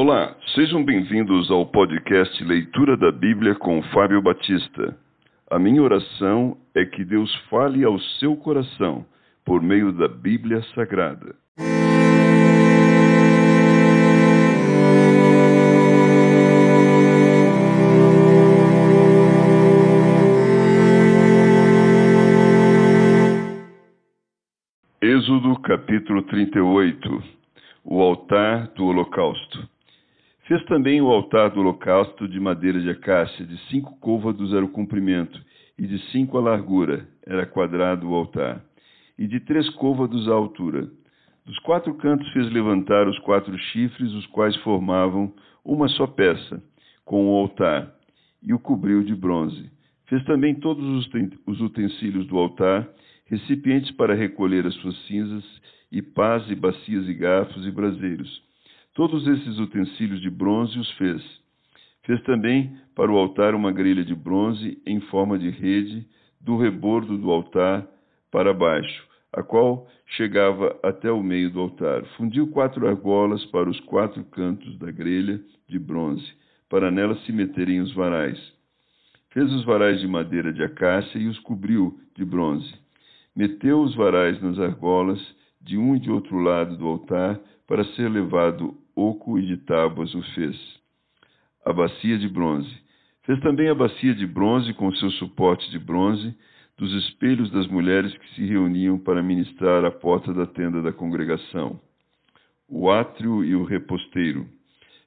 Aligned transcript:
Olá, 0.00 0.32
sejam 0.54 0.84
bem-vindos 0.84 1.50
ao 1.50 1.66
podcast 1.66 2.44
Leitura 2.44 2.96
da 2.96 3.10
Bíblia 3.10 3.56
com 3.56 3.82
Fábio 3.92 4.22
Batista. 4.22 4.96
A 5.50 5.58
minha 5.58 5.82
oração 5.82 6.56
é 6.72 6.84
que 6.84 7.04
Deus 7.04 7.34
fale 7.50 7.82
ao 7.82 7.98
seu 8.20 8.36
coração 8.36 9.04
por 9.44 9.60
meio 9.60 9.90
da 9.92 10.06
Bíblia 10.06 10.62
Sagrada. 10.72 11.34
Êxodo 25.02 25.60
capítulo 25.62 26.22
38 26.22 27.20
O 27.84 28.00
altar 28.00 28.68
do 28.76 28.84
holocausto. 28.86 29.77
Fez 30.48 30.64
também 30.64 30.98
o 31.02 31.08
altar 31.08 31.50
do 31.50 31.60
holocausto 31.60 32.26
de 32.26 32.40
madeira 32.40 32.80
de 32.80 32.88
acácia, 32.88 33.44
de 33.44 33.58
cinco 33.68 34.00
côvados 34.00 34.54
era 34.54 34.64
o 34.64 34.70
comprimento, 34.70 35.38
e 35.78 35.86
de 35.86 35.98
cinco 36.10 36.38
a 36.38 36.40
largura, 36.40 37.06
era 37.26 37.44
quadrado 37.44 38.08
o 38.08 38.14
altar, 38.14 38.64
e 39.18 39.26
de 39.26 39.40
três 39.40 39.68
côvados 39.68 40.26
a 40.26 40.32
altura. 40.32 40.88
Dos 41.44 41.58
quatro 41.58 41.92
cantos 41.96 42.26
fez 42.32 42.50
levantar 42.50 43.06
os 43.06 43.18
quatro 43.18 43.58
chifres, 43.58 44.10
os 44.14 44.24
quais 44.28 44.56
formavam 44.62 45.34
uma 45.62 45.86
só 45.86 46.06
peça, 46.06 46.62
com 47.04 47.26
o 47.26 47.36
altar, 47.36 47.92
e 48.42 48.54
o 48.54 48.58
cobriu 48.58 49.04
de 49.04 49.14
bronze. 49.14 49.70
Fez 50.06 50.24
também 50.24 50.54
todos 50.54 50.82
os 51.46 51.60
utensílios 51.60 52.26
do 52.26 52.38
altar, 52.38 52.88
recipientes 53.26 53.90
para 53.90 54.14
recolher 54.14 54.66
as 54.66 54.74
suas 54.76 54.96
cinzas, 55.08 55.44
e 55.92 56.00
pás, 56.00 56.50
e 56.50 56.54
bacias, 56.54 57.06
e 57.06 57.12
garfos, 57.12 57.66
e 57.66 57.70
braseiros 57.70 58.47
Todos 58.98 59.24
esses 59.28 59.60
utensílios 59.60 60.20
de 60.20 60.28
bronze 60.28 60.76
os 60.76 60.90
fez. 60.94 61.22
Fez 62.02 62.20
também 62.24 62.76
para 62.96 63.12
o 63.12 63.16
altar 63.16 63.54
uma 63.54 63.70
grelha 63.70 64.04
de 64.04 64.12
bronze 64.12 64.82
em 64.84 64.98
forma 65.02 65.38
de 65.38 65.50
rede, 65.50 66.04
do 66.40 66.56
rebordo 66.56 67.16
do 67.16 67.30
altar 67.30 67.86
para 68.28 68.52
baixo, 68.52 69.06
a 69.32 69.40
qual 69.40 69.86
chegava 70.04 70.76
até 70.82 71.12
o 71.12 71.22
meio 71.22 71.48
do 71.48 71.60
altar. 71.60 72.04
Fundiu 72.16 72.48
quatro 72.48 72.88
argolas 72.88 73.44
para 73.52 73.70
os 73.70 73.78
quatro 73.82 74.24
cantos 74.24 74.76
da 74.80 74.90
grelha 74.90 75.40
de 75.68 75.78
bronze, 75.78 76.32
para 76.68 76.90
nelas 76.90 77.24
se 77.24 77.30
meterem 77.30 77.80
os 77.80 77.94
varais. 77.94 78.52
Fez 79.30 79.48
os 79.52 79.64
varais 79.64 80.00
de 80.00 80.08
madeira 80.08 80.52
de 80.52 80.64
acácia 80.64 81.20
e 81.20 81.28
os 81.28 81.38
cobriu 81.38 82.00
de 82.16 82.24
bronze. 82.24 82.74
Meteu 83.36 83.80
os 83.80 83.94
varais 83.94 84.42
nas 84.42 84.58
argolas, 84.58 85.20
de 85.60 85.78
um 85.78 85.94
e 85.94 86.00
de 86.00 86.10
outro 86.10 86.40
lado 86.40 86.76
do 86.76 86.84
altar, 86.84 87.38
para 87.64 87.84
ser 87.94 88.10
levado 88.10 88.76
oco 88.98 89.38
e 89.38 89.46
de 89.46 89.56
tábuas 89.58 90.12
o 90.14 90.22
fez. 90.34 90.56
A 91.64 91.72
bacia 91.72 92.18
de 92.18 92.28
bronze. 92.28 92.70
Fez 93.24 93.38
também 93.40 93.68
a 93.68 93.74
bacia 93.74 94.14
de 94.14 94.26
bronze 94.26 94.72
com 94.74 94.92
seu 94.94 95.10
suporte 95.12 95.70
de 95.70 95.78
bronze, 95.78 96.34
dos 96.76 96.92
espelhos 97.04 97.50
das 97.50 97.66
mulheres 97.68 98.16
que 98.16 98.34
se 98.34 98.46
reuniam 98.46 98.98
para 98.98 99.22
ministrar 99.22 99.84
à 99.84 99.90
porta 99.90 100.32
da 100.32 100.46
tenda 100.46 100.80
da 100.82 100.92
congregação. 100.92 101.80
O 102.68 102.90
átrio 102.90 103.44
e 103.44 103.54
o 103.54 103.64
reposteiro. 103.64 104.46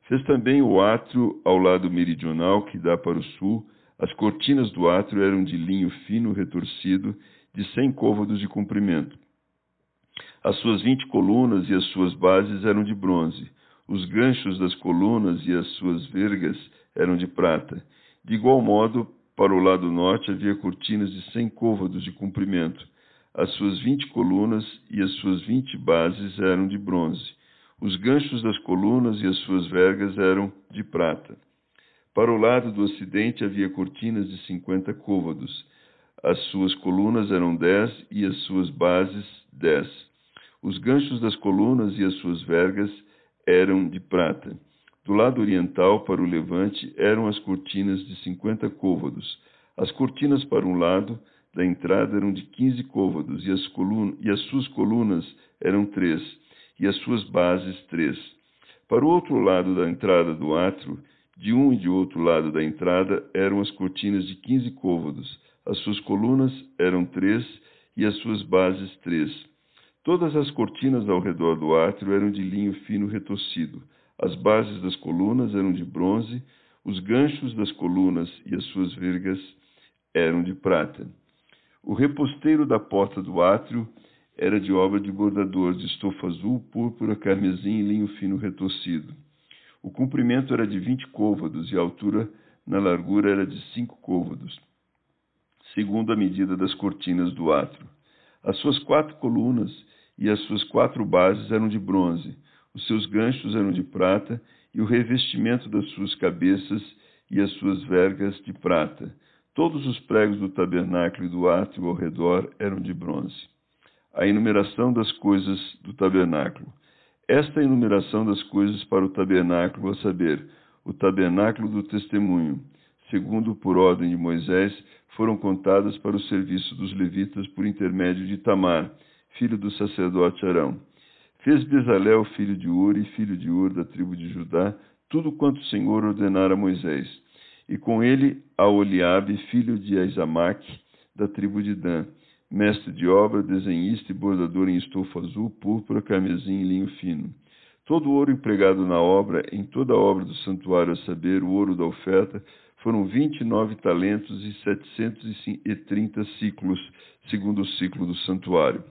Fez 0.07 0.23
também 0.23 0.61
o 0.61 0.81
átrio 0.81 1.41
ao 1.45 1.57
lado 1.57 1.89
meridional, 1.89 2.65
que 2.65 2.77
dá 2.77 2.97
para 2.97 3.17
o 3.17 3.23
sul. 3.23 3.65
As 3.97 4.11
cortinas 4.13 4.71
do 4.71 4.89
átrio 4.89 5.23
eram 5.23 5.43
de 5.43 5.55
linho 5.55 5.89
fino 6.05 6.33
retorcido, 6.33 7.15
de 7.53 7.63
cem 7.73 7.91
côvados 7.91 8.39
de 8.39 8.47
comprimento. 8.47 9.17
As 10.43 10.57
suas 10.57 10.81
vinte 10.81 11.07
colunas 11.07 11.69
e 11.69 11.73
as 11.73 11.83
suas 11.91 12.13
bases 12.15 12.65
eram 12.65 12.83
de 12.83 12.95
bronze. 12.95 13.49
Os 13.91 14.05
ganchos 14.05 14.57
das 14.57 14.73
colunas 14.75 15.45
e 15.45 15.51
as 15.51 15.67
suas 15.71 16.05
vergas 16.11 16.57
eram 16.95 17.17
de 17.17 17.27
prata. 17.27 17.83
De 18.23 18.35
igual 18.35 18.61
modo, 18.61 19.05
para 19.35 19.53
o 19.53 19.59
lado 19.59 19.91
norte 19.91 20.31
havia 20.31 20.55
cortinas 20.55 21.11
de 21.11 21.21
cem 21.33 21.49
côvados 21.49 22.01
de 22.01 22.13
comprimento. 22.13 22.87
As 23.33 23.51
suas 23.55 23.81
vinte 23.81 24.07
colunas 24.07 24.63
e 24.89 25.01
as 25.01 25.11
suas 25.15 25.41
vinte 25.41 25.77
bases 25.77 26.39
eram 26.39 26.69
de 26.69 26.77
bronze. 26.77 27.35
Os 27.81 27.97
ganchos 27.97 28.41
das 28.41 28.57
colunas 28.59 29.21
e 29.21 29.27
as 29.27 29.35
suas 29.39 29.67
vergas 29.67 30.17
eram 30.17 30.53
de 30.71 30.85
prata. 30.85 31.37
Para 32.13 32.31
o 32.31 32.37
lado 32.37 32.71
do 32.71 32.83
ocidente 32.83 33.43
havia 33.43 33.69
cortinas 33.69 34.25
de 34.29 34.37
cinquenta 34.45 34.93
côvados. 34.93 35.65
As 36.23 36.39
suas 36.45 36.73
colunas 36.75 37.29
eram 37.29 37.57
dez 37.57 37.91
e 38.09 38.23
as 38.23 38.37
suas 38.43 38.69
bases 38.69 39.25
dez. 39.51 39.85
Os 40.63 40.77
ganchos 40.77 41.19
das 41.19 41.35
colunas 41.35 41.93
e 41.99 42.05
as 42.05 42.13
suas 42.21 42.41
vergas 42.43 42.89
eram 43.47 43.87
de 43.87 43.99
prata. 43.99 44.57
Do 45.05 45.13
lado 45.13 45.41
oriental 45.41 46.01
para 46.05 46.21
o 46.21 46.25
levante 46.25 46.93
eram 46.97 47.27
as 47.27 47.37
cortinas 47.39 48.05
de 48.07 48.15
cinquenta 48.23 48.69
côvados. 48.69 49.39
As 49.75 49.91
cortinas 49.91 50.43
para 50.45 50.65
um 50.65 50.77
lado 50.77 51.19
da 51.53 51.65
entrada 51.65 52.15
eram 52.15 52.31
de 52.31 52.43
quinze 52.43 52.83
côvados, 52.83 53.45
e 53.45 53.51
as, 53.51 53.61
e 54.21 54.29
as 54.29 54.39
suas 54.49 54.67
colunas 54.69 55.25
eram 55.59 55.85
três, 55.85 56.21
e 56.79 56.87
as 56.87 56.95
suas 56.97 57.23
bases 57.25 57.77
três. 57.87 58.17
Para 58.87 59.03
o 59.03 59.09
outro 59.09 59.39
lado 59.39 59.75
da 59.75 59.89
entrada 59.89 60.33
do 60.33 60.55
átrio, 60.55 60.99
de 61.37 61.53
um 61.53 61.73
e 61.73 61.77
de 61.77 61.89
outro 61.89 62.21
lado 62.21 62.51
da 62.51 62.63
entrada, 62.63 63.23
eram 63.33 63.59
as 63.59 63.71
cortinas 63.71 64.25
de 64.27 64.35
quinze 64.35 64.71
côvados. 64.71 65.39
As 65.65 65.77
suas 65.79 65.99
colunas 66.01 66.51
eram 66.77 67.05
três, 67.05 67.45
e 67.97 68.05
as 68.05 68.15
suas 68.17 68.41
bases 68.43 68.95
três. 68.97 69.50
Todas 70.03 70.35
as 70.35 70.49
cortinas 70.51 71.07
ao 71.07 71.19
redor 71.19 71.59
do 71.59 71.75
átrio 71.75 72.13
eram 72.13 72.31
de 72.31 72.41
linho 72.41 72.73
fino 72.85 73.05
retorcido. 73.05 73.83
As 74.17 74.33
bases 74.35 74.81
das 74.81 74.95
colunas 74.95 75.53
eram 75.53 75.71
de 75.71 75.85
bronze, 75.85 76.41
os 76.83 76.99
ganchos 76.99 77.53
das 77.53 77.71
colunas 77.73 78.27
e 78.45 78.55
as 78.55 78.63
suas 78.65 78.93
vergas 78.95 79.39
eram 80.11 80.41
de 80.41 80.55
prata. 80.55 81.07
O 81.83 81.93
reposteiro 81.93 82.65
da 82.65 82.79
porta 82.79 83.21
do 83.21 83.43
átrio 83.43 83.87
era 84.35 84.59
de 84.59 84.73
obra 84.73 84.99
de 84.99 85.11
bordador 85.11 85.75
de 85.75 85.85
estofa 85.85 86.27
azul, 86.27 86.59
púrpura, 86.71 87.15
carmesim 87.15 87.79
e 87.79 87.83
linho 87.83 88.07
fino 88.19 88.37
retorcido. 88.37 89.13
O 89.83 89.91
comprimento 89.91 90.51
era 90.51 90.65
de 90.65 90.79
vinte 90.79 91.05
côvados 91.09 91.71
e 91.71 91.77
a 91.77 91.79
altura 91.79 92.27
na 92.65 92.79
largura 92.79 93.29
era 93.29 93.45
de 93.45 93.59
cinco 93.73 93.97
côvados, 94.01 94.59
segundo 95.75 96.11
a 96.11 96.15
medida 96.15 96.57
das 96.57 96.73
cortinas 96.73 97.31
do 97.33 97.51
átrio. 97.51 97.87
As 98.43 98.57
suas 98.57 98.79
quatro 98.79 99.15
colunas 99.17 99.71
e 100.17 100.29
as 100.29 100.39
suas 100.41 100.63
quatro 100.65 101.05
bases 101.05 101.51
eram 101.51 101.67
de 101.67 101.79
bronze, 101.79 102.37
os 102.73 102.85
seus 102.87 103.05
ganchos 103.05 103.55
eram 103.55 103.71
de 103.71 103.83
prata, 103.83 104.41
e 104.73 104.81
o 104.81 104.85
revestimento 104.85 105.67
das 105.69 105.85
suas 105.91 106.15
cabeças 106.15 106.81
e 107.29 107.39
as 107.39 107.51
suas 107.53 107.83
vergas 107.83 108.35
de 108.43 108.53
prata. 108.53 109.13
Todos 109.53 109.85
os 109.85 109.99
pregos 110.01 110.39
do 110.39 110.49
tabernáculo 110.49 111.25
e 111.25 111.29
do 111.29 111.49
átrio 111.49 111.87
ao 111.87 111.93
redor 111.93 112.49
eram 112.57 112.79
de 112.79 112.93
bronze. 112.93 113.49
A 114.13 114.25
enumeração 114.25 114.93
das 114.93 115.11
coisas 115.13 115.59
do 115.81 115.93
tabernáculo. 115.93 116.71
Esta 117.27 117.61
enumeração 117.61 118.25
das 118.25 118.41
coisas 118.43 118.83
para 118.85 119.03
o 119.03 119.09
tabernáculo, 119.09 119.89
a 119.89 119.95
saber, 119.95 120.45
o 120.85 120.93
tabernáculo 120.93 121.67
do 121.67 121.83
testemunho, 121.83 122.63
segundo 123.11 123.53
por 123.55 123.77
ordem 123.77 124.09
de 124.09 124.17
Moisés, 124.17 124.73
foram 125.15 125.37
contadas 125.37 125.95
para 125.99 126.15
o 126.15 126.21
serviço 126.21 126.73
dos 126.75 126.95
levitas 126.95 127.45
por 127.49 127.65
intermédio 127.67 128.25
de 128.25 128.37
Tamar, 128.37 128.89
filho 129.37 129.57
do 129.57 129.69
sacerdote 129.71 130.43
Arão. 130.45 130.79
Fez 131.43 131.63
Bezalel, 131.65 132.23
filho 132.35 132.55
de 132.55 132.69
Uri, 132.69 133.03
filho 133.15 133.35
de 133.35 133.49
Ur, 133.49 133.73
da 133.73 133.83
tribo 133.83 134.15
de 134.15 134.29
Judá, 134.29 134.73
tudo 135.09 135.31
quanto 135.33 135.59
o 135.59 135.65
Senhor 135.65 136.05
ordenara 136.05 136.53
a 136.53 136.57
Moisés. 136.57 137.07
E 137.67 137.77
com 137.77 138.03
ele 138.03 138.41
a 138.57 138.67
Oliabe, 138.67 139.37
filho 139.49 139.77
de 139.77 139.97
Aizamaque, 139.97 140.79
da 141.15 141.27
tribo 141.27 141.61
de 141.61 141.75
Dan, 141.75 142.05
mestre 142.49 142.91
de 142.93 143.07
obra, 143.07 143.43
desenhista 143.43 144.11
e 144.11 144.15
bordador 144.15 144.69
em 144.69 144.77
estofa 144.77 145.19
azul, 145.19 145.49
púrpura, 145.49 146.01
carmesim 146.01 146.61
e 146.61 146.63
linho 146.63 146.87
fino. 146.99 147.33
Todo 147.85 148.09
o 148.09 148.13
ouro 148.13 148.31
empregado 148.31 148.85
na 148.85 149.01
obra, 149.01 149.43
em 149.51 149.63
toda 149.63 149.93
a 149.93 149.97
obra 149.97 150.23
do 150.23 150.35
santuário, 150.35 150.93
a 150.93 150.97
saber, 150.97 151.43
o 151.43 151.49
ouro 151.49 151.75
da 151.75 151.83
oferta, 151.83 152.41
foram 152.81 153.05
29 153.05 153.75
talentos 153.75 154.43
e 154.43 154.51
730 154.63 156.25
ciclos, 156.39 156.79
segundo 157.29 157.61
o 157.61 157.65
ciclo 157.65 158.05
do 158.05 158.15
santuário. 158.15 158.83